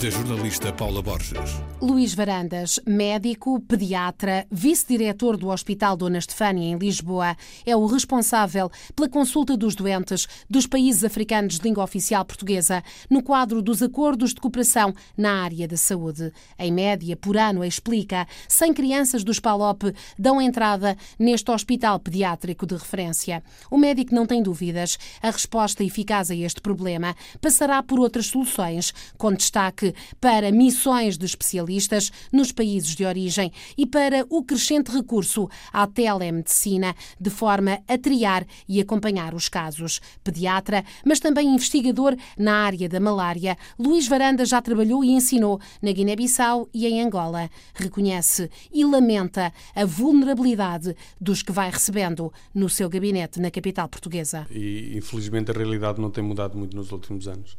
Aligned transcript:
da 0.00 0.08
jornalista 0.08 0.72
Paula 0.72 1.02
Borges. 1.02 1.60
Luís 1.78 2.14
Varandas, 2.14 2.80
médico, 2.86 3.60
pediatra, 3.60 4.46
vice-diretor 4.50 5.36
do 5.36 5.48
Hospital 5.48 5.94
Dona 5.94 6.16
Estefânia 6.16 6.70
em 6.70 6.78
Lisboa, 6.78 7.36
é 7.66 7.76
o 7.76 7.84
responsável 7.84 8.70
pela 8.96 9.10
consulta 9.10 9.58
dos 9.58 9.74
doentes 9.74 10.26
dos 10.48 10.66
países 10.66 11.04
africanos 11.04 11.58
de 11.58 11.68
língua 11.68 11.84
oficial 11.84 12.24
portuguesa 12.24 12.82
no 13.10 13.22
quadro 13.22 13.60
dos 13.60 13.82
acordos 13.82 14.32
de 14.32 14.40
cooperação 14.40 14.94
na 15.18 15.42
área 15.42 15.68
da 15.68 15.76
saúde. 15.76 16.32
Em 16.58 16.72
média, 16.72 17.14
por 17.14 17.36
ano, 17.36 17.62
explica, 17.62 18.26
100 18.48 18.72
crianças 18.72 19.22
dos 19.22 19.38
PALOP 19.38 19.82
dão 20.18 20.40
entrada 20.40 20.96
neste 21.18 21.50
hospital 21.50 21.98
pediátrico 21.98 22.64
de 22.64 22.74
referência. 22.74 23.42
O 23.70 23.76
médico 23.76 24.14
não 24.14 24.24
tem 24.24 24.42
dúvidas. 24.42 24.98
A 25.22 25.30
resposta 25.30 25.84
eficaz 25.84 26.30
a 26.30 26.34
este 26.34 26.62
problema 26.62 27.14
passará 27.38 27.82
por 27.82 28.00
outras 28.00 28.28
soluções 28.28 28.94
com 29.18 29.32
destaque 29.34 29.89
para 30.20 30.52
missões 30.52 31.16
de 31.16 31.26
especialistas 31.26 32.10
nos 32.32 32.52
países 32.52 32.94
de 32.94 33.04
origem 33.04 33.52
e 33.76 33.86
para 33.86 34.24
o 34.28 34.42
crescente 34.42 34.90
recurso 34.90 35.48
à 35.72 35.86
telemedicina, 35.86 36.94
de 37.20 37.30
forma 37.30 37.80
a 37.86 37.98
triar 37.98 38.46
e 38.68 38.80
acompanhar 38.80 39.34
os 39.34 39.48
casos. 39.48 40.00
Pediatra, 40.22 40.84
mas 41.04 41.20
também 41.20 41.54
investigador 41.54 42.16
na 42.38 42.64
área 42.64 42.88
da 42.88 43.00
malária, 43.00 43.56
Luís 43.78 44.06
Varanda 44.06 44.44
já 44.44 44.60
trabalhou 44.60 45.04
e 45.04 45.10
ensinou 45.10 45.60
na 45.82 45.92
Guiné-Bissau 45.92 46.68
e 46.72 46.86
em 46.86 47.02
Angola. 47.02 47.50
Reconhece 47.74 48.50
e 48.72 48.84
lamenta 48.84 49.52
a 49.74 49.84
vulnerabilidade 49.84 50.94
dos 51.20 51.42
que 51.42 51.52
vai 51.52 51.70
recebendo 51.70 52.32
no 52.54 52.68
seu 52.68 52.88
gabinete 52.88 53.40
na 53.40 53.50
capital 53.50 53.88
portuguesa. 53.88 54.46
E 54.50 54.96
infelizmente 54.96 55.50
a 55.50 55.54
realidade 55.54 56.00
não 56.00 56.10
tem 56.10 56.22
mudado 56.22 56.56
muito 56.56 56.76
nos 56.76 56.92
últimos 56.92 57.28
anos 57.28 57.56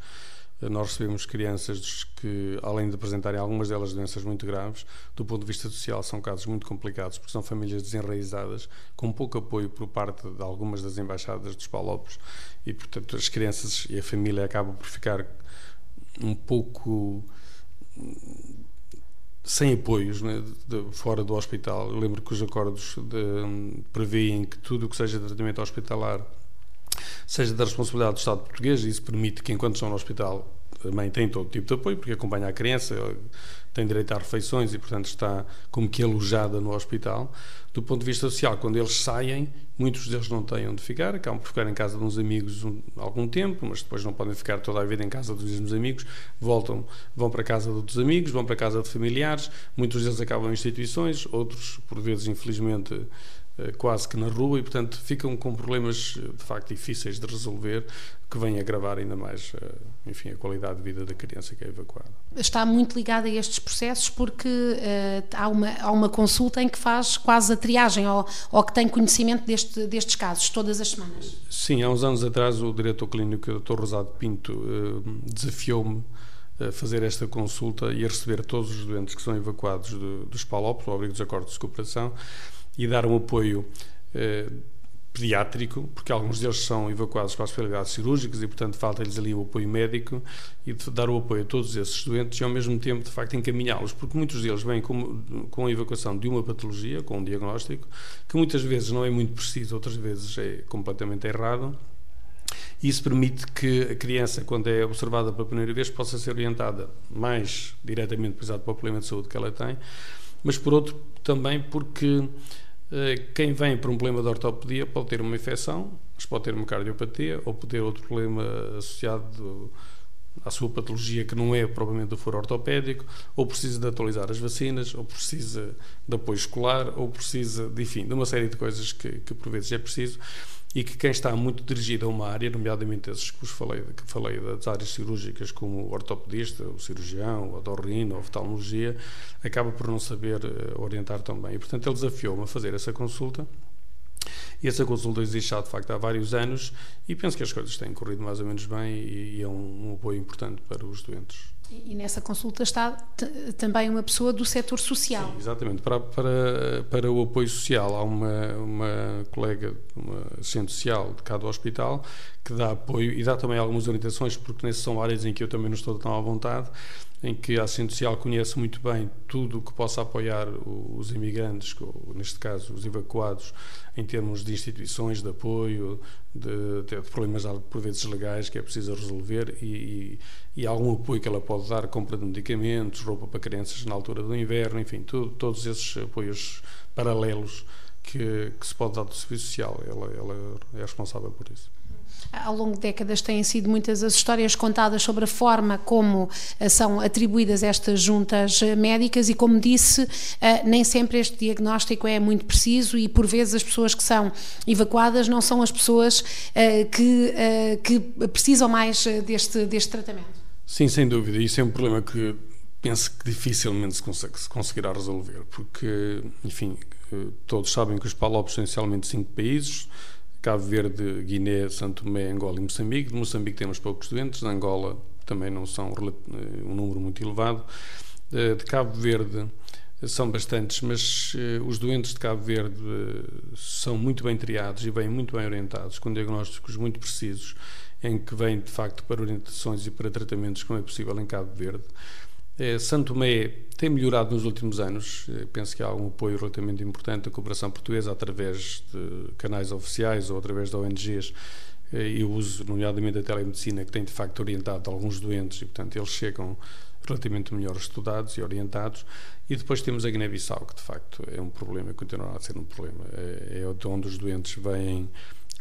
nós 0.70 0.90
recebemos 0.92 1.26
crianças 1.26 2.04
que, 2.04 2.60
além 2.62 2.90
de 2.90 2.96
apresentarem 2.96 3.40
algumas 3.40 3.70
delas 3.70 3.94
doenças 3.94 4.24
muito 4.24 4.46
graves, 4.46 4.86
do 5.16 5.26
ponto 5.26 5.42
de 5.42 5.48
vista 5.48 5.70
social 5.70 6.04
são 6.04 6.22
casos 6.22 6.46
muito 6.46 6.68
complicados, 6.68 7.18
porque 7.18 7.32
são 7.32 7.42
famílias 7.42 7.82
desenraizadas, 7.82 8.70
com 8.96 9.12
pouco 9.12 9.38
apoio 9.38 9.70
por 9.70 9.88
parte 9.88 10.30
de 10.30 10.42
algumas 10.42 10.82
das 10.82 10.98
embaixadas 10.98 11.56
dos 11.56 11.68
Palopes, 11.68 12.20
e 12.66 12.74
portanto 12.74 13.16
as 13.16 13.28
crianças 13.28 13.88
e 13.90 13.98
a 13.98 14.04
família 14.04 14.46
acabam 14.46 14.76
por 14.76 14.86
ficar 14.86 15.26
um 16.22 16.36
pouco 16.36 17.24
sem 19.44 19.74
apoios 19.74 20.22
né, 20.22 20.44
de, 20.68 20.86
fora 20.92 21.24
do 21.24 21.34
hospital. 21.34 21.90
Eu 21.90 21.98
lembro 21.98 22.22
que 22.22 22.34
os 22.34 22.42
acordos 22.42 22.96
de, 22.98 23.84
prevêem 23.92 24.46
que 24.46 24.58
tudo 24.60 24.86
o 24.86 24.90
que 24.90 24.96
seja 24.96 25.20
tratamento 25.20 25.62
hospitalar 25.62 26.22
seja 27.26 27.54
da 27.54 27.64
responsabilidade 27.64 28.16
do 28.16 28.20
Estado 28.20 28.40
português, 28.42 28.84
isso 28.84 29.02
permite 29.02 29.44
que, 29.44 29.52
enquanto 29.52 29.76
estão 29.76 29.90
no 29.90 29.96
hospital, 29.96 30.48
a 30.84 30.92
mãe 30.92 31.10
tem 31.10 31.30
todo 31.30 31.50
tipo 31.50 31.68
de 31.68 31.74
apoio, 31.74 31.98
porque 31.98 32.12
acompanha 32.12 32.48
a 32.48 32.54
criança, 32.54 32.96
tem 33.74 33.86
direito 33.86 34.12
a 34.14 34.18
refeições 34.18 34.74
e, 34.74 34.80
portanto, 34.80 35.06
está 35.06 35.46
como 35.70 35.88
que 35.88 36.04
alojada 36.04 36.60
no 36.60 36.74
hospital. 36.74 37.32
Do 37.74 37.82
ponto 37.82 38.00
de 38.02 38.06
vista 38.06 38.30
social, 38.30 38.58
quando 38.58 38.78
eles 38.78 38.98
saem, 38.98 39.48
muitos 39.78 40.08
deles 40.08 40.28
não 40.28 40.44
têm 40.44 40.68
onde 40.68 40.82
ficar, 40.82 41.16
acabam 41.16 41.40
por 41.40 41.48
ficar 41.48 41.68
em 41.70 41.74
casa 41.74 41.98
de 41.98 42.04
uns 42.04 42.18
amigos 42.18 42.66
um, 42.66 42.82
algum 42.98 43.28
tempo, 43.28 43.66
mas 43.66 43.82
depois 43.82 44.04
não 44.04 44.12
podem 44.12 44.34
ficar 44.34 44.60
toda 44.60 44.82
a 44.82 44.84
vida 44.84 45.04
em 45.04 45.10
casa 45.10 45.34
dos 45.34 45.46
mesmos 45.46 45.74
amigos, 45.74 46.06
voltam, 46.40 46.86
vão 47.16 47.30
para 47.30 47.44
casa 47.44 47.72
de 47.72 47.78
outros 47.78 47.98
amigos, 47.98 48.32
vão 48.32 48.44
para 48.44 48.56
casa 48.58 48.82
de 48.82 48.90
familiares, 48.90 49.50
muitos 49.78 50.04
deles 50.04 50.20
acabam 50.20 50.50
em 50.50 50.54
instituições, 50.54 51.26
outros, 51.32 51.80
por 51.88 52.00
vezes, 52.02 52.28
infelizmente, 52.28 53.08
quase 53.78 54.08
que 54.08 54.18
na 54.18 54.28
rua 54.28 54.60
e, 54.60 54.62
portanto, 54.62 55.00
ficam 55.00 55.36
com 55.38 55.54
problemas 55.54 56.16
eh, 56.18 56.22
de 56.36 56.44
facto 56.44 56.70
difíceis 56.70 57.20
de 57.20 57.28
resolver 57.28 57.86
que 58.30 58.38
vêm 58.38 58.60
agravar 58.60 58.98
ainda 58.98 59.16
mais, 59.16 59.52
eh, 59.62 59.76
enfim, 60.08 60.30
a 60.30 60.36
qualidade 60.36 60.78
de 60.78 60.84
vida 60.84 61.06
da 61.06 61.14
criança 61.14 61.54
que 61.54 61.66
é 61.66 61.68
evacuada. 61.68 62.10
Está 62.36 62.66
muito 62.66 62.96
ligada 62.96 63.28
a 63.28 63.32
estes 63.32 63.60
processos 63.60 64.10
porque 64.10 64.48
uh, 64.48 65.36
há, 65.36 65.48
uma, 65.50 65.70
há 65.82 65.92
uma 65.92 66.08
consulta 66.08 66.62
em 66.62 66.70
que 66.70 66.78
faz 66.78 67.18
quase 67.18 67.52
a 67.52 67.58
triagem 67.58 68.08
ou, 68.08 68.26
ou 68.50 68.64
que 68.64 68.74
tem 68.74 68.88
conhecimento 68.88 69.46
deste, 69.46 69.86
destes 69.86 70.16
casos 70.16 70.50
todas 70.50 70.80
as 70.80 70.92
semanas. 70.92 71.36
Sim, 71.50 71.84
há 71.84 71.90
uns 71.90 72.06
anos 72.06 72.24
atrás 72.24 72.62
o 72.62 72.72
diretor 72.72 73.08
clínico, 73.08 73.52
o 73.52 73.60
Dr. 73.60 73.80
Rosado 73.80 74.12
Pinto, 74.18 74.54
uh, 74.54 75.04
desafiou-me 75.26 76.02
a 76.68 76.72
fazer 76.72 77.04
esta 77.04 77.28
consulta 77.28 77.92
e 77.92 78.06
a 78.06 78.08
receber 78.08 78.46
todos 78.46 78.70
os 78.72 78.86
doentes 78.86 79.16
que 79.16 79.22
são 79.22 79.36
evacuados 79.36 79.90
de, 79.90 80.26
dos 80.26 80.44
PALOP, 80.44 80.86
do 80.86 80.92
abrigo 80.92 81.12
dos 81.12 81.22
acordos 81.22 81.54
de 81.54 81.60
cooperação, 81.60 82.14
e 82.78 82.88
dar 82.88 83.06
um 83.06 83.16
apoio 83.16 83.66
eh, 84.14 84.48
pediátrico, 85.14 85.90
porque 85.94 86.12
alguns 86.12 86.40
deles 86.40 86.60
são 86.60 86.90
evacuados 86.90 87.36
para 87.36 87.44
as 87.44 87.50
especialidades 87.50 87.92
cirúrgicas 87.92 88.42
e, 88.42 88.48
portanto, 88.48 88.78
falta-lhes 88.78 89.20
ali 89.20 89.34
o 89.34 89.42
apoio 89.42 89.68
médico 89.68 90.24
e 90.66 90.74
dar 90.92 91.10
o 91.10 91.18
apoio 91.18 91.42
a 91.42 91.46
todos 91.46 91.76
esses 91.76 92.06
doentes 92.06 92.40
e, 92.40 92.44
ao 92.44 92.50
mesmo 92.50 92.80
tempo, 92.80 93.04
de 93.04 93.12
facto, 93.12 93.36
encaminhá-los, 93.36 93.92
porque 93.92 94.18
muitos 94.18 94.42
deles 94.42 94.64
vêm 94.64 94.82
com, 94.82 95.22
com 95.50 95.66
a 95.66 95.72
evacuação 95.72 96.18
de 96.18 96.28
uma 96.28 96.42
patologia, 96.42 97.04
com 97.04 97.18
um 97.18 97.24
diagnóstico, 97.24 97.88
que 98.28 98.38
muitas 98.38 98.62
vezes 98.62 98.92
não 98.92 99.04
é 99.04 99.10
muito 99.10 99.34
preciso, 99.34 99.76
outras 99.76 99.96
vezes 99.96 100.38
é 100.38 100.64
completamente 100.70 101.28
errado. 101.28 101.78
E 102.82 102.88
isso 102.88 103.04
permite 103.04 103.46
que 103.48 103.84
a 103.84 103.96
criança, 103.96 104.44
quando 104.44 104.68
é 104.68 104.84
observada 104.84 105.32
pela 105.32 105.46
primeira 105.46 105.74
vez, 105.74 105.90
possa 105.90 106.18
ser 106.18 106.32
orientada 106.32 106.90
mais 107.10 107.76
diretamente 107.84 108.38
para 108.44 108.56
o 108.56 108.60
problema 108.60 109.00
de 109.00 109.06
saúde 109.06 109.28
que 109.28 109.38
ela 109.38 109.52
tem, 109.52 109.78
mas 110.44 110.58
por 110.58 110.74
outro 110.74 110.96
também 111.24 111.62
porque 111.62 112.28
eh, 112.92 113.28
quem 113.34 113.54
vem 113.54 113.78
por 113.78 113.90
um 113.90 113.98
problema 113.98 114.22
de 114.22 114.28
ortopedia 114.28 114.86
pode 114.86 115.08
ter 115.08 115.22
uma 115.22 115.36
infecção, 115.36 116.00
mas 116.16 116.26
pode 116.26 116.44
ter 116.44 116.54
uma 116.54 116.66
cardiopatia 116.66 117.42
ou 117.46 117.54
pode 117.54 117.68
ter 117.68 117.82
outro 117.82 118.04
problema 118.04 118.44
associado 118.78 119.72
à 120.44 120.50
sua 120.50 120.70
patologia 120.70 121.26
que 121.26 121.36
não 121.36 121.54
é 121.54 121.68
propriamente 121.68 122.10
do 122.10 122.18
foro 122.18 122.38
ortopédico, 122.38 123.06
ou 123.36 123.46
precisa 123.46 123.80
de 123.80 123.88
atualizar 123.88 124.30
as 124.32 124.38
vacinas, 124.38 124.96
ou 124.96 125.04
precisa 125.04 125.76
de 126.08 126.16
apoio 126.16 126.38
escolar, 126.38 126.98
ou 126.98 127.10
precisa, 127.10 127.70
de, 127.70 127.82
enfim, 127.82 128.08
de 128.08 128.14
uma 128.14 128.26
série 128.26 128.48
de 128.48 128.58
coisas 128.58 128.92
que, 128.92 129.20
que 129.20 129.34
por 129.34 129.52
vezes 129.52 129.72
é 129.72 129.78
preciso 129.78 130.20
e 130.74 130.84
que 130.84 130.98
quem 130.98 131.12
está 131.12 131.36
muito 131.36 131.64
dirigido 131.64 132.06
a 132.06 132.10
uma 132.10 132.30
área, 132.30 132.50
nomeadamente 132.50 133.10
esses 133.10 133.30
que 133.30 133.40
vos 133.42 133.50
falei, 133.50 133.82
que 133.82 134.04
falei 134.06 134.40
das 134.40 134.68
áreas 134.68 134.90
cirúrgicas, 134.90 135.52
como 135.52 135.82
o 135.82 135.92
ortopedista, 135.92 136.64
o 136.64 136.80
cirurgião, 136.80 137.50
o 137.50 137.56
otorrino, 137.58 138.16
a 138.16 138.20
oftalmologia, 138.20 138.96
acaba 139.44 139.72
por 139.72 139.88
não 139.88 140.00
saber 140.00 140.40
eh, 140.46 140.74
orientar 140.76 141.22
tão 141.22 141.40
bem. 141.42 141.56
E, 141.56 141.60
portanto, 141.60 141.88
ele 141.88 141.96
desafiou-me 141.96 142.44
a 142.44 142.48
fazer 142.48 142.74
essa 142.74 142.94
consulta. 142.94 143.46
E 144.64 144.68
essa 144.68 144.86
consulta 144.86 145.22
existe 145.22 145.50
já, 145.50 145.60
de 145.60 145.68
facto, 145.68 145.92
há 145.92 145.98
vários 145.98 146.34
anos 146.34 146.72
e 147.10 147.16
penso 147.16 147.36
que 147.36 147.44
as 147.44 147.52
coisas 147.52 147.76
têm 147.78 147.94
corrido 147.94 148.22
mais 148.22 148.40
ou 148.40 148.46
menos 148.46 148.66
bem 148.66 148.94
e, 148.94 149.38
e 149.38 149.42
é 149.42 149.48
um, 149.48 149.90
um 149.90 149.94
apoio 149.96 150.20
importante 150.20 150.62
para 150.70 150.86
os 150.86 151.02
doentes. 151.02 151.52
E 151.72 151.96
nessa 151.96 152.20
consulta 152.20 152.64
está 152.64 152.92
também 153.58 153.90
uma 153.90 154.04
pessoa 154.04 154.34
do 154.34 154.44
setor 154.44 154.78
social. 154.78 155.32
Sim, 155.32 155.38
exatamente. 155.38 155.82
Para, 155.82 156.00
para, 156.02 156.86
para 156.90 157.12
o 157.12 157.22
apoio 157.22 157.48
social, 157.48 157.96
há 157.96 158.04
uma, 158.04 158.54
uma 158.58 159.26
colega, 159.32 159.74
uma 159.96 160.22
assistente 160.40 160.72
social 160.74 161.14
de 161.14 161.24
cada 161.24 161.48
hospital, 161.48 162.04
que 162.44 162.54
dá 162.54 162.72
apoio 162.72 163.14
e 163.14 163.24
dá 163.24 163.38
também 163.38 163.58
algumas 163.58 163.88
orientações, 163.88 164.36
porque 164.36 164.66
nessas 164.66 164.84
são 164.84 165.02
áreas 165.02 165.24
em 165.24 165.34
que 165.34 165.44
eu 165.44 165.48
também 165.48 165.70
não 165.70 165.76
estou 165.76 165.98
tão 165.98 166.14
à 166.14 166.20
vontade, 166.20 166.70
em 167.24 167.34
que 167.36 167.60
a 167.60 167.64
assistente 167.64 167.94
social 167.94 168.18
conhece 168.18 168.58
muito 168.58 168.82
bem 168.82 169.10
tudo 169.28 169.60
o 169.60 169.62
que 169.62 169.72
possa 169.74 170.02
apoiar 170.02 170.48
os 170.50 171.12
imigrantes, 171.12 171.76
neste 172.16 172.40
caso 172.40 172.74
os 172.74 172.86
evacuados, 172.86 173.54
em 173.96 174.06
termos 174.06 174.44
de 174.44 174.54
instituições 174.54 175.22
de 175.22 175.30
apoio, 175.30 176.00
de, 176.34 176.84
de 176.88 177.02
problemas 177.10 177.44
por 177.70 177.82
vezes 177.82 178.04
legais 178.06 178.50
que 178.50 178.58
é 178.58 178.62
preciso 178.62 178.94
resolver 178.94 179.58
e, 179.62 179.66
e, 179.66 180.62
e, 180.62 180.68
algum 180.68 180.94
apoio 180.94 181.20
que 181.20 181.28
ela 181.28 181.42
pode 181.42 181.68
dar, 181.68 181.88
compra 181.88 182.18
de 182.18 182.26
medicamentos, 182.26 183.02
roupa 183.02 183.28
para 183.28 183.40
crianças 183.40 183.84
na 183.86 183.94
altura 183.94 184.24
do 184.24 184.36
inverno, 184.36 184.80
enfim, 184.80 185.02
tudo, 185.02 185.32
todos 185.32 185.66
esses 185.66 185.98
apoios 185.98 186.62
paralelos 186.96 187.66
que, 188.02 188.54
que 188.60 188.66
se 188.66 188.76
pode 188.76 188.96
dar 188.96 189.04
do 189.04 189.14
serviço 189.14 189.48
social. 189.48 189.82
Ela, 189.86 190.12
ela 190.14 190.60
é 190.76 190.82
responsável 190.82 191.32
por 191.32 191.48
isso 191.52 191.70
ao 192.32 192.56
longo 192.56 192.76
de 192.76 192.82
décadas 192.82 193.22
têm 193.22 193.44
sido 193.44 193.70
muitas 193.70 194.04
as 194.04 194.16
histórias 194.16 194.56
contadas 194.56 195.04
sobre 195.04 195.26
a 195.26 195.28
forma 195.28 195.78
como 195.78 196.30
eh, 196.60 196.70
são 196.70 197.00
atribuídas 197.00 197.64
estas 197.64 198.02
juntas 198.02 198.62
eh, 198.62 198.76
médicas 198.76 199.30
e, 199.30 199.34
como 199.34 199.60
disse, 199.60 200.08
eh, 200.40 200.64
nem 200.64 200.84
sempre 200.84 201.20
este 201.20 201.38
diagnóstico 201.38 202.08
é 202.08 202.20
muito 202.20 202.46
preciso 202.46 202.98
e, 202.98 203.08
por 203.08 203.28
vezes, 203.28 203.56
as 203.56 203.64
pessoas 203.64 203.94
que 203.94 204.04
são 204.04 204.32
evacuadas 204.66 205.28
não 205.28 205.42
são 205.42 205.62
as 205.62 205.72
pessoas 205.72 206.24
que, 206.92 207.34
que 207.84 208.00
precisam 208.28 208.68
mais 208.70 209.06
deste, 209.26 209.66
deste 209.66 209.90
tratamento. 209.90 210.42
Sim, 210.66 210.88
sem 210.88 211.08
dúvida. 211.08 211.38
Isso 211.38 211.60
é 211.60 211.64
um 211.64 211.72
problema 211.72 212.02
que 212.02 212.36
penso 212.82 213.12
que 213.12 213.26
dificilmente 213.26 213.96
se, 213.96 214.04
consegue, 214.04 214.40
se 214.40 214.50
conseguirá 214.50 214.94
resolver, 214.94 215.44
porque, 215.52 216.24
enfim, 216.44 216.78
todos 217.46 217.72
sabem 217.72 217.98
que 217.98 218.08
os 218.08 218.14
PALOPs 218.14 218.54
são 218.54 218.64
essencialmente 218.64 219.08
cinco 219.08 219.32
países, 219.34 219.88
Cabo 220.42 220.64
Verde, 220.64 221.24
Guiné, 221.24 221.70
Santo 221.70 222.04
Tomé, 222.04 222.30
Angola 222.32 222.58
e 222.58 222.62
Moçambique. 222.62 223.10
De 223.10 223.16
Moçambique 223.16 223.58
temos 223.58 223.80
poucos 223.80 224.10
doentes, 224.10 224.40
de 224.40 224.48
Angola 224.48 224.98
também 225.26 225.50
não 225.50 225.66
são 225.66 225.90
eh, 225.90 226.64
um 226.64 226.76
número 226.76 227.00
muito 227.00 227.24
elevado. 227.24 227.64
Eh, 228.34 228.56
de 228.56 228.66
Cabo 228.66 228.94
Verde 228.94 229.48
são 230.08 230.32
bastantes, 230.32 230.82
mas 230.82 231.36
os 231.64 231.78
doentes 231.78 232.14
de 232.14 232.20
Cabo 232.20 232.42
Verde 232.42 232.76
são 233.56 233.96
muito 233.96 234.24
bem 234.24 234.36
triados 234.36 234.84
e 234.84 234.90
vêm 234.90 235.08
muito 235.08 235.38
bem 235.38 235.46
orientados, 235.46 236.00
com 236.00 236.12
diagnósticos 236.12 236.76
muito 236.76 237.00
precisos, 237.00 237.56
em 238.02 238.18
que 238.18 238.34
vêm 238.34 238.60
de 238.60 238.72
facto 238.72 239.04
para 239.04 239.22
orientações 239.22 239.86
e 239.86 239.92
para 239.92 240.10
tratamentos 240.10 240.64
como 240.64 240.80
é 240.80 240.82
possível 240.82 241.20
em 241.20 241.26
Cabo 241.28 241.54
Verde. 241.54 241.84
É, 242.60 242.78
Santo 242.78 243.14
Tomé 243.14 243.48
tem 243.78 243.90
melhorado 243.90 244.36
nos 244.36 244.46
últimos 244.46 244.80
anos. 244.80 245.28
Penso 245.52 245.76
que 245.76 245.82
há 245.82 245.94
um 245.94 246.08
apoio 246.08 246.38
relativamente 246.38 246.84
importante 246.84 247.26
da 247.26 247.32
cooperação 247.32 247.72
portuguesa 247.72 248.12
através 248.12 248.84
de 248.94 249.32
canais 249.38 249.72
oficiais 249.72 250.30
ou 250.30 250.38
através 250.38 250.70
de 250.70 250.76
ONGs 250.76 251.34
e 251.94 252.24
o 252.24 252.32
uso, 252.32 252.64
nomeadamente, 252.64 253.20
da 253.20 253.24
telemedicina, 253.24 253.84
que 253.84 253.92
tem 253.92 254.04
de 254.04 254.12
facto 254.12 254.40
orientado 254.40 254.90
alguns 254.90 255.20
doentes 255.20 255.62
e, 255.62 255.66
portanto, 255.66 255.96
eles 255.98 256.10
chegam 256.10 256.58
relativamente 257.06 257.54
melhor 257.54 257.76
estudados 257.76 258.38
e 258.38 258.42
orientados. 258.42 259.06
E 259.50 259.56
depois 259.56 259.82
temos 259.82 260.06
a 260.06 260.10
Guiné-Bissau, 260.10 260.66
que 260.66 260.76
de 260.76 260.82
facto 260.82 261.24
é 261.28 261.42
um 261.42 261.50
problema, 261.50 261.94
continua 261.94 262.38
a 262.38 262.40
ser 262.40 262.58
um 262.58 262.64
problema. 262.64 263.04
É, 263.14 263.64
é 263.64 263.88
onde 263.88 264.08
os 264.08 264.18
doentes 264.18 264.56
vêm 264.64 265.10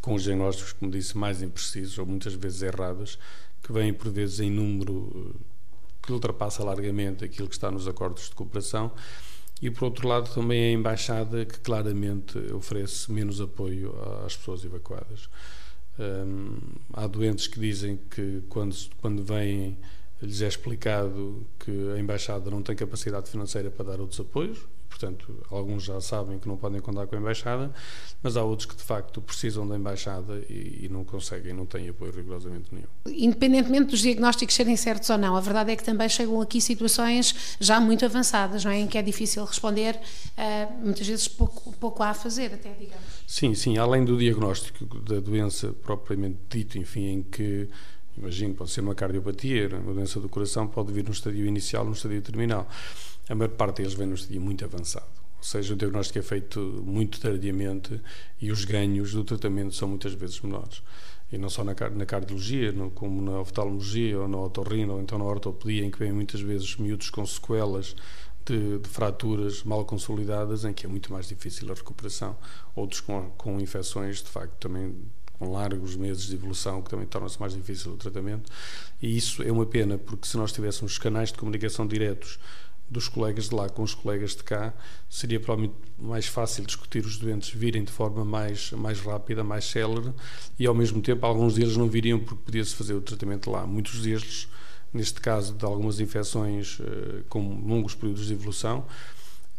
com 0.00 0.14
os 0.14 0.22
diagnósticos, 0.22 0.72
como 0.72 0.90
disse, 0.90 1.16
mais 1.16 1.42
imprecisos 1.42 1.98
ou 1.98 2.06
muitas 2.06 2.34
vezes 2.34 2.62
errados, 2.62 3.18
que 3.62 3.72
vêm 3.72 3.92
por 3.92 4.10
vezes 4.10 4.40
em 4.40 4.50
número 4.50 5.34
eh, 5.34 5.59
que 6.02 6.12
ultrapassa 6.12 6.64
largamente 6.64 7.24
aquilo 7.24 7.48
que 7.48 7.54
está 7.54 7.70
nos 7.70 7.86
acordos 7.86 8.28
de 8.28 8.34
cooperação. 8.34 8.92
E 9.60 9.70
por 9.70 9.84
outro 9.84 10.08
lado, 10.08 10.32
também 10.32 10.64
a 10.64 10.72
embaixada 10.72 11.44
que 11.44 11.58
claramente 11.60 12.38
oferece 12.52 13.12
menos 13.12 13.40
apoio 13.40 13.94
às 14.24 14.36
pessoas 14.36 14.64
evacuadas. 14.64 15.28
Um, 15.98 16.56
há 16.94 17.06
doentes 17.06 17.46
que 17.46 17.60
dizem 17.60 17.98
que 18.10 18.42
quando, 18.48 18.74
quando 19.00 19.22
vêm 19.22 19.76
lhes 20.22 20.42
é 20.42 20.48
explicado 20.48 21.46
que 21.58 21.70
a 21.94 21.98
Embaixada 21.98 22.50
não 22.50 22.62
tem 22.62 22.76
capacidade 22.76 23.30
financeira 23.30 23.70
para 23.70 23.84
dar 23.84 24.00
outros 24.00 24.20
apoios, 24.20 24.58
portanto, 24.90 25.42
alguns 25.50 25.84
já 25.84 26.00
sabem 26.00 26.38
que 26.38 26.46
não 26.46 26.56
podem 26.56 26.80
contar 26.80 27.06
com 27.06 27.16
a 27.16 27.18
Embaixada, 27.18 27.72
mas 28.22 28.36
há 28.36 28.42
outros 28.42 28.66
que 28.66 28.76
de 28.76 28.82
facto 28.82 29.22
precisam 29.22 29.66
da 29.66 29.76
Embaixada 29.76 30.44
e, 30.50 30.80
e 30.82 30.88
não 30.90 31.04
conseguem, 31.04 31.54
não 31.54 31.64
têm 31.64 31.88
apoio 31.88 32.12
rigorosamente 32.12 32.66
nenhum. 32.72 32.88
Independentemente 33.06 33.92
dos 33.92 34.00
diagnósticos 34.00 34.54
serem 34.54 34.76
certos 34.76 35.08
ou 35.08 35.16
não, 35.16 35.36
a 35.36 35.40
verdade 35.40 35.70
é 35.70 35.76
que 35.76 35.84
também 35.84 36.08
chegam 36.08 36.40
aqui 36.40 36.60
situações 36.60 37.56
já 37.60 37.80
muito 37.80 38.04
avançadas, 38.04 38.64
não 38.64 38.72
é? 38.72 38.80
em 38.80 38.86
que 38.86 38.98
é 38.98 39.02
difícil 39.02 39.44
responder, 39.44 39.94
uh, 39.96 40.84
muitas 40.84 41.06
vezes 41.06 41.28
pouco, 41.28 41.72
pouco 41.78 42.02
há 42.02 42.10
a 42.10 42.14
fazer, 42.14 42.52
até 42.52 42.72
digamos. 42.74 43.06
Sim, 43.26 43.54
sim, 43.54 43.78
além 43.78 44.04
do 44.04 44.18
diagnóstico 44.18 44.84
da 45.00 45.20
doença 45.20 45.72
propriamente 45.72 46.38
dito, 46.50 46.76
enfim, 46.76 47.06
em 47.06 47.22
que 47.22 47.68
Imagino, 48.16 48.54
pode 48.54 48.70
ser 48.70 48.82
uma 48.82 48.94
cardiopatia, 48.94 49.68
uma 49.78 49.94
doença 49.94 50.20
do 50.20 50.28
coração, 50.28 50.66
pode 50.66 50.92
vir 50.92 51.04
no 51.04 51.10
estadio 51.10 51.46
inicial, 51.46 51.84
no 51.86 51.92
estadio 51.92 52.20
terminal. 52.20 52.68
A 53.30 53.34
maior 53.36 53.50
parte 53.50 53.76
deles 53.76 53.94
vem 53.94 54.08
no 54.08 54.16
estadio 54.16 54.40
muito 54.40 54.64
avançado. 54.64 55.06
Ou 55.38 55.44
seja, 55.44 55.72
o 55.72 55.76
diagnóstico 55.76 56.18
é 56.18 56.22
feito 56.22 56.58
muito 56.84 57.20
tardiamente 57.20 58.00
e 58.40 58.50
os 58.50 58.64
ganhos 58.64 59.12
do 59.12 59.22
tratamento 59.22 59.72
são 59.72 59.86
muitas 59.86 60.12
vezes 60.14 60.40
menores. 60.40 60.82
E 61.30 61.38
não 61.38 61.48
só 61.48 61.62
na, 61.62 61.76
cardiologia, 61.76 62.74
como 62.92 63.22
na 63.22 63.38
oftalmologia 63.38 64.18
ou 64.18 64.26
na 64.26 64.36
otorrino 64.36 64.94
ou 64.94 65.00
então 65.00 65.16
na 65.16 65.24
ortopedia, 65.24 65.84
em 65.84 65.92
que 65.92 65.98
vêm 66.00 66.12
muitas 66.12 66.40
vezes 66.40 66.76
miúdos 66.76 67.08
com 67.08 67.24
sequelas 67.24 67.94
de, 68.44 68.78
de, 68.78 68.88
fraturas 68.88 69.62
mal 69.62 69.84
consolidadas, 69.84 70.64
em 70.64 70.72
que 70.72 70.84
é 70.84 70.88
muito 70.88 71.12
mais 71.12 71.28
difícil 71.28 71.70
a 71.70 71.74
recuperação. 71.74 72.36
Outros 72.74 73.00
com, 73.00 73.30
com 73.38 73.60
infecções, 73.60 74.16
de 74.24 74.28
facto, 74.28 74.54
também 74.58 74.92
com 75.38 75.52
largos 75.52 75.94
meses 75.94 76.24
de 76.24 76.34
evolução, 76.34 76.82
que 76.82 76.90
também 76.90 77.06
torna-se 77.06 77.38
mais 77.38 77.54
difícil 77.54 77.92
o 77.92 77.96
tratamento. 77.96 78.50
E 79.00 79.16
isso 79.16 79.40
é 79.42 79.52
uma 79.52 79.64
pena, 79.64 79.96
porque 79.96 80.26
se 80.26 80.36
nós 80.36 80.50
tivéssemos 80.50 80.98
canais 80.98 81.30
de 81.30 81.38
comunicação 81.38 81.86
diretos 81.86 82.40
dos 82.90 83.08
colegas 83.08 83.48
de 83.48 83.54
lá 83.54 83.68
com 83.68 83.82
os 83.82 83.94
colegas 83.94 84.34
de 84.34 84.42
cá, 84.42 84.74
seria 85.08 85.38
provavelmente 85.38 85.76
mais 85.96 86.26
fácil 86.26 86.64
discutir 86.64 87.06
os 87.06 87.18
doentes 87.18 87.50
virem 87.50 87.84
de 87.84 87.92
forma 87.92 88.24
mais, 88.24 88.72
mais 88.72 89.00
rápida, 89.00 89.44
mais 89.44 89.64
célere, 89.64 90.12
e 90.58 90.66
ao 90.66 90.74
mesmo 90.74 91.00
tempo 91.00 91.24
alguns 91.24 91.54
deles 91.54 91.76
não 91.76 91.88
viriam 91.88 92.18
porque 92.18 92.42
podia-se 92.44 92.74
fazer 92.74 92.94
o 92.94 93.00
tratamento 93.00 93.50
lá. 93.50 93.64
Muitos 93.64 94.02
deles, 94.02 94.48
neste 94.92 95.20
caso 95.20 95.54
de 95.54 95.64
algumas 95.64 96.00
infecções 96.00 96.78
eh, 96.80 97.22
com 97.28 97.40
longos 97.60 97.94
períodos 97.94 98.26
de 98.26 98.32
evolução, 98.32 98.84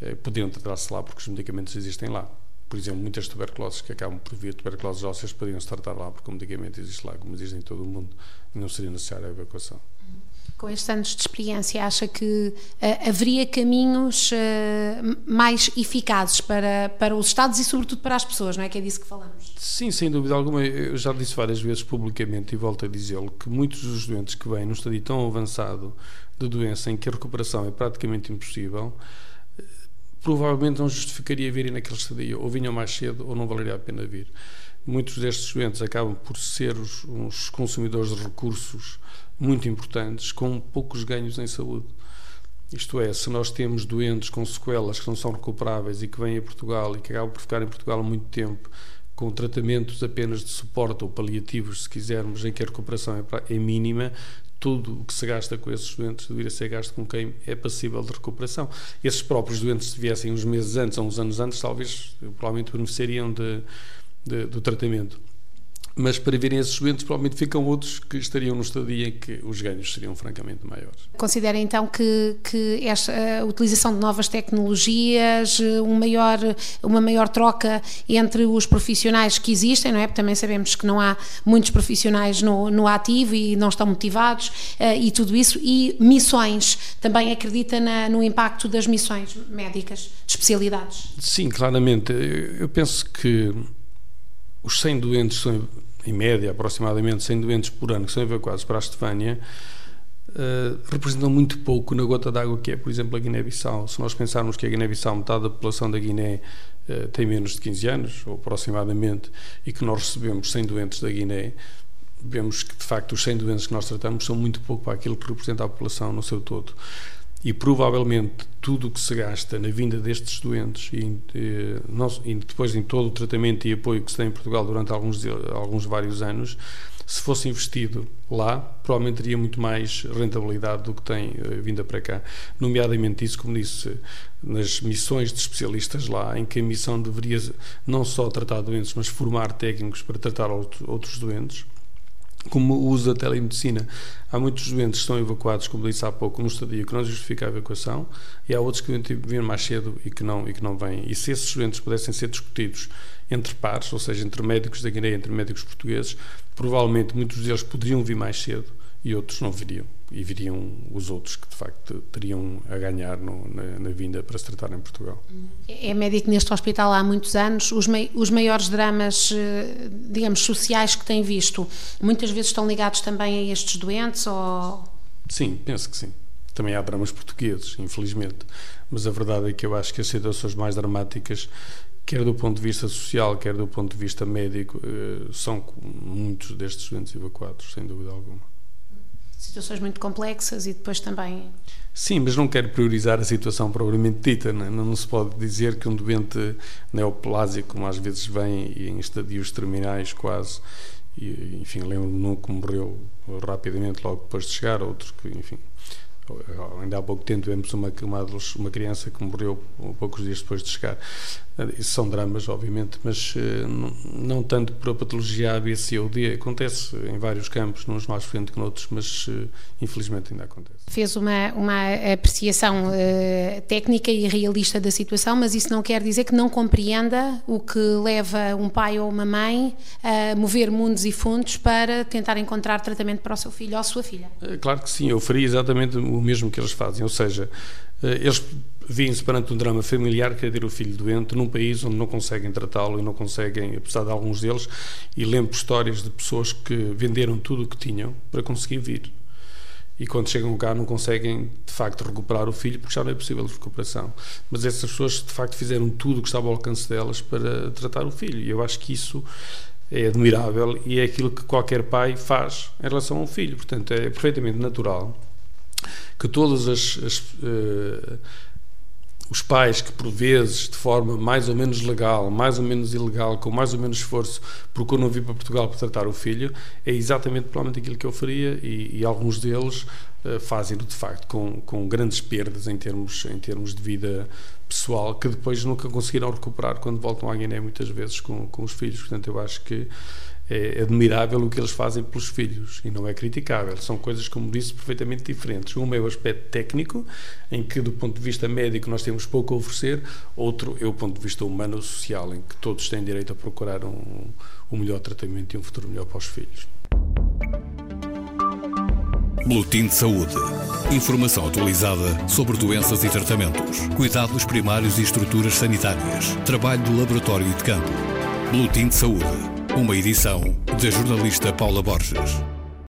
eh, 0.02 0.14
podiam 0.16 0.50
tratar-se 0.50 0.92
lá 0.92 1.02
porque 1.02 1.22
os 1.22 1.28
medicamentos 1.30 1.76
existem 1.76 2.10
lá 2.10 2.30
por 2.72 2.78
exemplo, 2.78 3.02
muitas 3.02 3.28
tuberculoses 3.28 3.82
que 3.82 3.92
acabam 3.92 4.18
por 4.18 4.34
vir 4.34 4.54
tuberculoses 4.54 5.04
ósseas 5.04 5.34
poderiam-se 5.34 5.68
tratar 5.68 5.92
lá, 5.92 6.10
porque 6.10 6.30
o 6.30 6.34
medicamento 6.34 6.80
existe 6.80 7.06
lá, 7.06 7.18
como 7.18 7.34
existe 7.36 7.58
em 7.58 7.62
todo 7.62 7.84
o 7.84 7.86
mundo, 7.86 8.16
e 8.56 8.58
não 8.58 8.70
seria 8.70 8.90
necessária 8.90 9.28
a 9.28 9.30
evacuação. 9.30 9.78
Com 10.62 10.70
estes 10.70 10.88
anos 10.92 11.16
de 11.16 11.22
experiência, 11.24 11.84
acha 11.84 12.08
que 12.08 12.54
uh, 12.54 13.10
haveria 13.10 13.48
caminhos 13.48 14.32
uh, 14.32 15.18
mais 15.26 15.72
eficazes 15.76 16.40
para, 16.40 16.88
para 17.00 17.16
os 17.16 17.26
Estados 17.26 17.58
e, 17.58 17.66
sobretudo, 17.66 18.00
para 18.00 18.16
as 18.16 18.24
pessoas, 18.24 18.56
não 18.56 18.64
é? 18.64 18.70
Que 18.70 18.78
é 18.78 18.82
disso 18.82 19.02
que 19.02 19.08
falamos. 19.08 19.56
Sim, 19.58 19.90
sem 19.90 20.12
dúvida 20.12 20.36
alguma. 20.36 20.64
Eu 20.64 20.96
já 20.98 21.12
disse 21.14 21.36
várias 21.36 21.60
vezes 21.60 21.82
publicamente 21.82 22.54
e 22.54 22.58
volto 22.60 22.86
a 22.86 22.88
dizê-lo 22.88 23.32
que 23.32 23.50
muitos 23.50 23.82
dos 23.82 24.06
doentes 24.06 24.36
que 24.36 24.48
vêm 24.48 24.64
num 24.64 24.74
estadio 24.74 25.02
tão 25.02 25.26
avançado 25.26 25.96
de 26.38 26.48
doença 26.48 26.92
em 26.92 26.96
que 26.96 27.10
a 27.10 27.12
recuperação 27.12 27.68
é 27.68 27.72
praticamente 27.72 28.32
impossível 28.32 28.94
provavelmente 30.22 30.80
não 30.80 30.88
justificaria 30.88 31.52
virem 31.52 31.72
naquele 31.72 31.98
estadia, 31.98 32.38
ou 32.38 32.48
vinham 32.48 32.72
mais 32.72 32.92
cedo 32.92 33.28
ou 33.28 33.36
não 33.36 33.48
valeria 33.48 33.74
a 33.74 33.80
pena 33.80 34.06
vir. 34.06 34.28
Muitos 34.86 35.18
destes 35.18 35.54
doentes 35.54 35.82
acabam 35.82 36.16
por 36.16 36.38
ser 36.38 36.78
os, 36.78 37.06
uns 37.06 37.50
consumidores 37.50 38.16
de 38.16 38.24
recursos 38.24 39.00
muito 39.40 39.68
importantes, 39.70 40.32
com 40.32 40.60
poucos 40.60 41.04
ganhos 41.04 41.38
em 41.38 41.48
saúde. 41.48 41.86
Isto 42.74 43.02
é, 43.02 43.12
se 43.12 43.30
nós 43.30 43.52
temos 43.52 43.86
doentes 43.86 44.30
com 44.30 44.46
sequelas 44.46 45.00
que 45.00 45.08
não 45.08 45.16
são 45.16 45.32
recuperáveis 45.32 46.02
e 46.02 46.08
que 46.08 46.20
vêm 46.20 46.38
a 46.38 46.42
Portugal 46.42 46.96
e 46.96 47.02
que 47.02 47.12
acabam 47.12 47.32
por 47.32 47.42
ficar 47.42 47.62
em 47.62 47.68
Portugal 47.68 48.00
há 48.00 48.04
muito 48.04 48.26
tempo, 48.26 48.70
com 49.16 49.30
tratamentos 49.30 50.02
apenas 50.02 50.44
de 50.44 50.50
suporte 50.50 51.04
ou 51.04 51.10
paliativos, 51.10 51.84
se 51.84 51.90
quisermos, 51.90 52.44
em 52.46 52.52
que 52.52 52.64
a 52.64 52.66
recuperação 52.66 53.18
é, 53.18 53.54
é 53.54 53.58
mínima, 53.60 54.12
tudo 54.60 55.02
o 55.02 55.04
que 55.04 55.14
se 55.14 55.26
gasta 55.26 55.58
com 55.58 55.72
esses 55.72 55.94
doentes 55.96 56.28
deveria 56.28 56.50
ser 56.50 56.70
gasto 56.70 56.94
com 56.94 57.06
quem 57.06 57.34
é 57.46 57.56
passível 57.56 58.02
de 58.04 58.14
recuperação. 58.14 58.70
Esses 59.04 59.22
próprios 59.22 59.60
doentes, 59.60 59.92
se 59.92 60.00
viessem 60.00 60.32
uns 60.32 60.46
meses 60.46 60.78
antes 60.78 60.98
ou 60.98 61.06
uns 61.06 61.20
anos 61.20 61.40
antes, 61.40 61.60
talvez, 61.60 62.16
provavelmente 62.38 62.72
beneficiariam 62.72 63.34
de, 63.34 63.62
de, 64.26 64.46
do 64.46 64.62
tratamento 64.62 65.20
mas 65.96 66.18
para 66.18 66.38
verem 66.38 66.60
esses 66.60 66.80
doentes, 66.80 67.04
provavelmente 67.04 67.38
ficam 67.38 67.66
outros 67.66 68.00
que 68.00 68.18
estariam 68.18 68.56
no 68.56 68.62
estadia 68.62 69.08
em 69.08 69.12
que 69.12 69.40
os 69.44 69.62
ganhos 69.62 69.94
seriam 69.94 70.16
francamente 70.16 70.66
maiores. 70.66 71.10
Considera 71.18 71.58
então 71.58 71.88
que, 71.88 72.38
que 72.44 72.80
esta, 72.88 73.14
a 73.42 73.46
utilização 73.46 73.94
de 73.94 74.00
novas 74.00 74.28
tecnologias, 74.28 75.60
um 75.60 75.96
maior, 75.96 76.40
uma 76.82 77.02
maior 77.02 77.28
troca 77.28 77.82
entre 78.08 78.46
os 78.46 78.66
profissionais 78.66 79.38
que 79.38 79.52
existem, 79.52 79.92
não 79.92 80.00
é? 80.00 80.08
Porque 80.08 80.22
também 80.22 80.36
sabemos 80.36 80.76
que 80.76 80.86
não 80.86 81.00
há 81.00 81.18
muitos 81.46 81.72
profissionais 81.72 82.42
no, 82.42 82.70
no 82.70 82.88
ativo 82.88 83.36
e 83.36 83.56
não 83.56 83.70
estão 83.70 83.86
motivados 83.86 84.48
uh, 84.80 84.98
e 85.00 85.12
tudo 85.12 85.36
isso, 85.36 85.60
e 85.62 85.96
missões, 86.00 86.96
também 87.02 87.32
acredita 87.32 87.80
na, 87.80 88.08
no 88.10 88.24
impacto 88.24 88.68
das 88.68 88.88
missões 88.88 89.36
médicas, 89.50 90.00
de 90.00 90.10
especialidades? 90.28 91.10
Sim, 91.20 91.50
claramente. 91.50 92.14
Eu 92.60 92.70
penso 92.70 93.06
que 93.10 93.54
os 94.64 94.80
100 94.82 95.00
doentes 95.00 95.40
são, 95.40 95.68
em 96.06 96.14
média, 96.14 96.52
aproximadamente 96.52 97.24
100 97.24 97.42
doentes 97.42 97.70
por 97.70 97.92
ano 97.92 98.06
que 98.06 98.12
são 98.12 98.24
evacuados 98.24 98.64
para 98.64 98.78
a 98.78 98.80
Estefânia, 98.80 99.40
uh, 100.30 100.80
representam 100.90 101.30
muito 101.30 101.60
pouco 101.60 101.96
na 101.96 102.04
gota 102.04 102.32
d'água 102.32 102.58
que 102.58 102.72
é, 102.72 102.76
por 102.76 102.90
exemplo, 102.90 103.16
a 103.16 103.20
Guiné-Bissau. 103.20 103.88
Se 103.88 104.00
nós 104.00 104.14
pensarmos 104.14 104.58
que 104.58 104.66
a 104.66 104.70
Guiné-Bissau, 104.70 105.16
metade 105.16 105.44
da 105.44 105.50
população 105.50 105.90
da 105.90 105.98
Guiné 105.98 106.42
uh, 106.88 107.08
tem 107.10 107.26
menos 107.26 107.54
de 107.54 107.62
15 107.62 107.88
anos, 107.88 108.24
ou 108.28 108.36
aproximadamente, 108.36 109.32
e 109.66 109.74
que 109.74 109.84
nós 109.84 110.00
recebemos 110.00 110.52
100 110.52 110.66
doentes 110.66 111.02
da 111.02 111.10
Guiné, 111.10 111.54
vemos 112.24 112.62
que, 112.62 112.76
de 112.76 112.84
facto, 112.84 113.14
os 113.14 113.24
100 113.24 113.38
doentes 113.38 113.68
que 113.68 113.74
nós 113.74 113.88
tratamos 113.88 114.26
são 114.26 114.36
muito 114.36 114.60
pouco 114.62 114.84
para 114.84 114.94
aquilo 114.94 115.16
que 115.16 115.28
representa 115.28 115.64
a 115.64 115.68
população 115.68 116.14
no 116.14 116.22
seu 116.22 116.40
todo 116.40 116.74
e 117.44 117.54
provavelmente 117.54 118.48
tudo 118.60 118.88
o 118.88 118.92
que 118.92 119.00
se 119.00 119.16
gasta 119.16 119.58
na 119.58 119.70
vinda 119.70 119.98
destes 119.98 120.40
doentes 120.40 120.92
e, 120.94 121.18
eh, 121.34 121.82
não, 121.90 122.08
e, 122.24 122.36
depois 122.36 122.76
em 122.76 122.84
todo 122.84 123.08
o 123.08 123.12
tratamento 123.12 123.68
e 123.68 123.74
apoio 123.74 124.02
que 124.02 124.12
se 124.12 124.18
tem 124.18 124.28
em 124.28 124.32
Portugal 124.32 124.64
durante 124.64 124.92
alguns, 124.92 125.26
alguns 125.26 125.86
vários 125.86 126.22
anos, 126.22 126.58
se 127.06 127.20
fosse 127.22 127.50
investido 127.50 128.08
lá, 128.30 128.58
provavelmente 128.58 129.18
teria 129.18 129.38
muito 129.38 129.60
mais 129.60 130.04
rentabilidade 130.04 130.84
do 130.84 130.94
que 130.94 131.02
tem 131.02 131.34
eh, 131.38 131.56
vinda 131.60 131.84
para 131.84 132.00
cá. 132.00 132.22
Nomeadamente 132.60 133.26
isso, 133.26 133.38
como 133.38 133.56
disse, 133.56 133.98
nas 134.42 134.80
missões 134.80 135.34
de 135.34 135.40
especialistas 135.40 136.08
lá, 136.08 136.38
em 136.40 136.46
que 136.46 136.60
a 136.60 136.64
missão 136.64 137.02
deveria 137.02 137.42
não 137.86 138.06
só 138.06 138.30
tratar 138.30 138.62
doentes, 138.62 138.94
mas 138.94 139.08
formar 139.08 139.52
técnicos 139.52 140.02
para 140.02 140.18
tratar 140.18 140.50
outros 140.52 141.18
doentes 141.18 141.66
como 142.50 142.74
o 142.74 142.88
uso 142.88 143.14
da 143.14 143.20
telemedicina. 143.20 143.88
Há 144.32 144.40
muitos 144.40 144.72
doentes 144.72 145.02
que 145.02 145.08
são 145.08 145.20
evacuados, 145.20 145.68
como 145.68 145.88
disse 145.88 146.06
há 146.06 146.12
pouco, 146.12 146.42
no 146.42 146.48
estadio 146.48 146.86
que 146.86 146.94
não 146.94 147.04
justifica 147.04 147.46
a 147.46 147.50
evacuação, 147.50 148.08
e 148.48 148.56
há 148.56 148.60
outros 148.60 148.82
que 148.82 148.98
vir 149.16 149.42
mais 149.42 149.62
cedo 149.62 150.00
e 150.06 150.10
que 150.10 150.24
não, 150.24 150.48
e 150.48 150.54
que 150.54 150.64
não 150.64 150.78
vêm. 150.78 151.04
E 151.08 151.14
se 151.14 151.32
esses 151.32 151.56
doentes 151.56 151.80
pudessem 151.80 152.14
ser 152.14 152.30
discutidos 152.30 152.90
entre 153.30 153.54
pares, 153.56 153.92
ou 153.94 154.00
seja, 154.00 154.26
entre 154.26 154.42
médicos 154.42 154.82
da 154.82 154.90
Guiné 154.90 155.12
entre 155.14 155.32
médicos 155.32 155.64
portugueses, 155.64 156.18
provavelmente 156.56 157.16
muitos 157.16 157.38
deles 157.44 157.64
poderiam 157.64 158.04
vir 158.04 158.16
mais 158.16 158.42
cedo 158.42 158.66
e 159.04 159.16
outros 159.16 159.42
não 159.42 159.52
viriam. 159.52 159.86
E 160.12 160.24
viriam 160.24 160.74
os 160.92 161.10
outros 161.10 161.38
que, 161.38 161.48
de 161.48 161.56
facto, 161.56 162.04
teriam 162.12 162.62
a 162.70 162.78
ganhar 162.78 163.18
no, 163.18 163.48
na, 163.48 163.80
na, 163.80 163.90
vinda 163.92 164.22
para 164.22 164.38
se 164.38 164.46
tratar 164.46 164.76
em 164.76 164.80
Portugal. 164.80 165.24
É 165.68 165.94
médico 165.94 166.30
neste 166.30 166.54
hospital 166.54 166.92
há 166.92 167.02
muitos 167.02 167.36
anos. 167.36 167.72
Os, 167.72 167.88
os 168.14 168.30
maiores 168.30 168.68
dramas, 168.68 169.32
eh, 169.32 169.90
digamos, 170.10 170.42
sociais 170.42 170.96
que 170.96 171.06
tem 171.06 171.24
visto, 171.24 171.66
muitas 172.02 172.30
vezes 172.30 172.48
estão 172.48 172.68
ligados 172.68 173.00
também 173.00 173.40
a 173.40 173.54
estes 173.54 173.78
doentes? 173.78 174.28
Ou... 174.28 174.84
Sim, 175.30 175.58
penso 175.64 175.90
que 175.90 175.96
sim. 175.96 176.14
Também 176.54 176.76
há 176.76 176.82
dramas 176.82 177.12
portugueses, 177.12 177.78
infelizmente. 177.80 178.46
Mas 178.92 179.08
a 179.08 179.12
verdade 179.12 179.50
é 179.50 179.54
que 179.54 179.66
eu 179.66 179.74
acho 179.74 179.94
que 179.94 180.02
as 180.02 180.08
situações 180.08 180.54
mais 180.54 180.76
dramáticas 180.76 181.50
quer 182.06 182.26
do 182.26 182.34
ponto 182.34 182.58
de 182.58 182.62
vista 182.62 182.88
social, 182.90 183.38
quer 183.38 183.54
do 183.54 183.66
ponto 183.66 183.94
de 183.94 183.98
vista 183.98 184.26
médico, 184.26 184.82
eh, 184.84 185.30
são 185.32 185.64
muitos 185.82 186.52
destes 186.58 186.90
doentes 186.90 187.16
evacuados, 187.16 187.72
sem 187.72 187.88
dúvida 187.88 188.12
alguma 188.12 188.51
situações 189.42 189.80
muito 189.80 190.00
complexas 190.00 190.68
e 190.68 190.74
depois 190.74 191.00
também. 191.00 191.50
Sim, 191.94 192.20
mas 192.20 192.36
não 192.36 192.48
quero 192.48 192.70
priorizar 192.70 193.20
a 193.20 193.24
situação 193.24 193.72
propriamente 193.72 194.20
dita. 194.20 194.54
Não, 194.54 194.66
é? 194.66 194.70
não 194.70 194.96
se 194.96 195.08
pode 195.08 195.36
dizer 195.36 195.78
que 195.78 195.90
um 195.90 195.96
doente 195.96 196.56
neoplásico, 196.94 197.70
como 197.70 197.88
às 197.88 197.98
vezes 197.98 198.26
vem 198.28 198.72
em 198.78 199.00
estadios 199.00 199.52
terminais 199.52 200.14
quase, 200.14 200.62
e, 201.18 201.60
enfim, 201.60 201.82
lembro-me 201.82 202.28
um 202.28 202.36
que 202.36 202.52
morreu 202.52 203.00
rapidamente 203.46 204.04
logo 204.04 204.22
depois 204.24 204.46
de 204.46 204.52
chegar, 204.52 204.82
outro 204.82 205.14
que, 205.16 205.28
enfim, 205.30 205.58
ainda 206.80 207.00
há 207.00 207.02
pouco 207.02 207.24
tempo 207.24 207.42
tivemos 207.42 207.74
uma, 207.74 207.92
uma, 208.04 208.26
uma 208.56 208.72
criança 208.72 209.10
que 209.10 209.24
morreu 209.24 209.62
poucos 210.00 210.24
dias 210.24 210.42
depois 210.42 210.62
de 210.62 210.70
chegar. 210.70 210.98
Isso 211.78 211.92
são 211.92 212.10
dramas, 212.10 212.48
obviamente, 212.50 213.00
mas 213.04 213.34
eh, 213.36 213.66
não, 214.14 214.44
tanto 214.44 214.74
por 214.74 214.90
a 214.90 214.96
patologia 214.96 215.56
ABCOD. 215.56 216.34
Acontece 216.34 216.96
em 216.96 217.18
vários 217.18 217.50
campos, 217.50 217.88
uns 217.88 218.08
mais 218.08 218.24
frequente 218.24 218.52
que 218.52 218.60
noutros, 218.60 218.88
mas 218.90 219.28
eh, 219.30 219.48
infelizmente 219.82 220.32
ainda 220.32 220.46
acontece. 220.46 220.80
Fez 220.88 221.16
uma, 221.16 221.54
uma 221.54 221.94
apreciação 222.14 222.90
uh, 222.90 223.62
técnica 223.62 224.12
e 224.12 224.28
realista 224.28 224.80
da 224.80 224.92
situação, 224.92 225.36
mas 225.36 225.56
isso 225.56 225.70
não 225.72 225.82
quer 225.82 226.04
dizer 226.04 226.26
que 226.26 226.36
não 226.36 226.50
compreenda 226.50 227.42
o 227.48 227.60
que 227.60 227.80
leva 227.80 228.56
um 228.58 228.68
pai 228.68 229.00
ou 229.00 229.10
uma 229.10 229.26
mãe 229.26 229.76
a 230.04 230.36
mover 230.36 230.70
mundos 230.70 231.06
e 231.06 231.12
fundos 231.12 231.56
para 231.56 232.04
tentar 232.04 232.38
encontrar 232.38 232.82
tratamento 232.82 233.22
para 233.22 233.34
o 233.34 233.38
seu 233.38 233.52
filho 233.52 233.74
ou 233.74 233.80
a 233.80 233.84
sua 233.84 234.04
filha. 234.04 234.30
Claro 234.60 234.82
que 234.82 234.90
sim, 234.90 235.10
eu 235.10 235.20
faria 235.20 235.46
exatamente 235.46 235.98
o 235.98 236.22
mesmo 236.22 236.52
que 236.52 236.60
eles 236.60 236.72
fazem, 236.72 237.04
ou 237.04 237.10
seja, 237.10 237.50
eles 238.04 238.44
vêm-se 238.88 239.24
perante 239.24 239.54
um 239.54 239.58
drama 239.58 239.82
familiar 239.82 240.36
que 240.36 240.46
é 240.46 240.52
ter 240.52 240.64
o 240.66 240.70
filho 240.70 240.96
doente 240.96 241.36
num 241.36 241.48
país 241.48 241.84
onde 241.84 241.96
não 241.96 242.08
conseguem 242.08 242.52
tratá-lo 242.52 243.00
e 243.00 243.02
não 243.02 243.14
conseguem, 243.14 243.76
apesar 243.76 244.04
de 244.04 244.12
alguns 244.12 244.42
deles, 244.42 244.68
e 245.16 245.26
lembro 245.26 245.54
histórias 245.54 246.04
de 246.04 246.10
pessoas 246.10 246.52
que 246.54 246.76
venderam 246.76 247.38
tudo 247.38 247.64
o 247.64 247.68
que 247.68 247.78
tinham 247.78 248.16
para 248.32 248.44
conseguir 248.44 248.80
vir. 248.80 249.12
E 250.00 250.08
quando 250.08 250.30
chegam 250.30 250.58
cá 250.58 250.74
não 250.74 250.84
conseguem, 250.84 251.52
de 251.64 251.72
facto, 251.72 252.04
recuperar 252.04 252.50
o 252.50 252.52
filho 252.52 252.80
porque 252.80 252.96
já 252.96 253.04
não 253.04 253.12
é 253.12 253.14
possível 253.14 253.46
recuperação. 253.46 254.12
Mas 254.50 254.66
essas 254.66 254.90
pessoas, 254.90 255.24
de 255.24 255.32
facto, 255.32 255.56
fizeram 255.56 255.90
tudo 255.90 256.20
o 256.20 256.22
que 256.24 256.28
estava 256.28 256.48
ao 256.48 256.54
alcance 256.54 256.90
delas 256.90 257.22
para 257.22 257.70
tratar 257.70 258.06
o 258.06 258.12
filho. 258.12 258.40
E 258.40 258.50
eu 258.50 258.64
acho 258.64 258.80
que 258.80 258.94
isso 258.94 259.24
é 259.92 260.08
admirável 260.08 260.82
e 260.88 261.00
é 261.00 261.04
aquilo 261.04 261.30
que 261.30 261.44
qualquer 261.44 261.84
pai 261.84 262.16
faz 262.16 262.72
em 262.84 262.88
relação 262.88 263.18
ao 263.18 263.28
filho. 263.28 263.56
Portanto, 263.56 263.94
é 263.94 264.10
perfeitamente 264.10 264.58
natural 264.58 265.16
que 266.18 266.28
todas 266.28 266.68
as, 266.68 267.00
as 267.04 267.20
uh, 267.20 268.20
os 269.32 269.42
pais 269.42 269.80
que, 269.80 269.94
por 269.94 270.12
vezes, 270.12 270.68
de 270.68 270.76
forma 270.76 271.16
mais 271.16 271.48
ou 271.48 271.56
menos 271.56 271.82
legal, 271.84 272.30
mais 272.30 272.60
ou 272.60 272.66
menos 272.66 272.94
ilegal, 272.94 273.38
com 273.38 273.50
mais 273.50 273.74
ou 273.74 273.80
menos 273.80 274.00
esforço, 274.00 274.42
procuram 274.74 275.08
vir 275.08 275.24
para 275.24 275.34
Portugal 275.34 275.70
para 275.70 275.80
tratar 275.80 276.06
o 276.06 276.12
filho, 276.12 276.54
é 276.86 276.92
exatamente 276.92 277.46
provavelmente 277.46 277.80
aquilo 277.80 277.98
que 277.98 278.06
eu 278.06 278.12
faria 278.12 278.60
e, 278.62 279.00
e 279.00 279.06
alguns 279.06 279.40
deles 279.40 279.86
uh, 280.26 280.38
fazem-no, 280.38 280.84
de 280.84 280.94
facto, 280.94 281.28
com, 281.28 281.62
com 281.62 281.88
grandes 281.88 282.20
perdas 282.20 282.68
em 282.68 282.76
termos, 282.76 283.24
em 283.24 283.40
termos 283.40 283.74
de 283.74 283.82
vida 283.82 284.28
pessoal, 284.68 285.16
que 285.16 285.30
depois 285.30 285.64
nunca 285.64 285.90
conseguiram 285.90 286.30
recuperar 286.30 286.82
quando 286.82 287.00
voltam 287.00 287.32
à 287.32 287.36
Guiné, 287.36 287.62
muitas 287.62 287.88
vezes, 287.88 288.20
com, 288.20 288.48
com 288.48 288.64
os 288.64 288.74
filhos. 288.74 289.00
Portanto, 289.00 289.30
eu 289.30 289.40
acho 289.40 289.64
que 289.64 289.88
é 290.52 290.82
admirável 290.82 291.40
o 291.40 291.50
que 291.50 291.58
eles 291.58 291.72
fazem 291.72 292.04
pelos 292.04 292.28
filhos 292.28 292.82
e 292.84 292.92
não 292.92 293.08
é 293.08 293.14
criticável. 293.14 293.78
São 293.78 293.98
coisas, 293.98 294.28
como 294.28 294.52
disse, 294.52 294.74
perfeitamente 294.74 295.24
diferentes. 295.24 295.78
Um 295.78 295.94
é 295.96 296.00
o 296.00 296.06
aspecto 296.06 296.50
técnico, 296.50 297.06
em 297.50 297.64
que, 297.64 297.80
do 297.80 297.94
ponto 297.94 298.16
de 298.16 298.22
vista 298.22 298.50
médico, 298.50 298.90
nós 298.90 299.02
temos 299.02 299.26
pouco 299.26 299.54
a 299.54 299.58
oferecer, 299.58 300.04
outro 300.36 300.78
é 300.82 300.86
o 300.86 300.92
ponto 300.92 301.18
de 301.18 301.24
vista 301.24 301.46
humano 301.46 301.82
social, 301.82 302.36
em 302.36 302.42
que 302.42 302.58
todos 302.58 302.90
têm 302.90 303.02
direito 303.02 303.32
a 303.32 303.36
procurar 303.36 303.86
um, 303.86 304.26
um 304.70 304.78
melhor 304.78 305.00
tratamento 305.00 305.54
e 305.54 305.58
um 305.58 305.64
futuro 305.64 305.88
melhor 305.88 306.06
para 306.06 306.18
os 306.18 306.26
filhos. 306.26 306.68
Boletim 309.46 309.88
de 309.88 309.96
Saúde. 309.96 310.36
Informação 310.92 311.48
atualizada 311.48 312.28
sobre 312.28 312.58
doenças 312.58 313.06
e 313.06 313.10
tratamentos, 313.10 313.88
cuidados 313.96 314.44
primários 314.44 315.00
e 315.00 315.04
estruturas 315.04 315.54
sanitárias, 315.54 316.36
trabalho 316.46 316.84
do 316.84 317.00
laboratório 317.00 317.48
e 317.48 317.54
de 317.54 317.64
campo. 317.64 317.90
Boletim 318.52 318.90
de 318.90 318.96
Saúde 318.96 319.51
uma 319.76 319.96
edição 319.96 320.42
da 320.68 320.90
jornalista 320.90 321.54
Paula 321.54 321.82
Borges. 321.82 322.51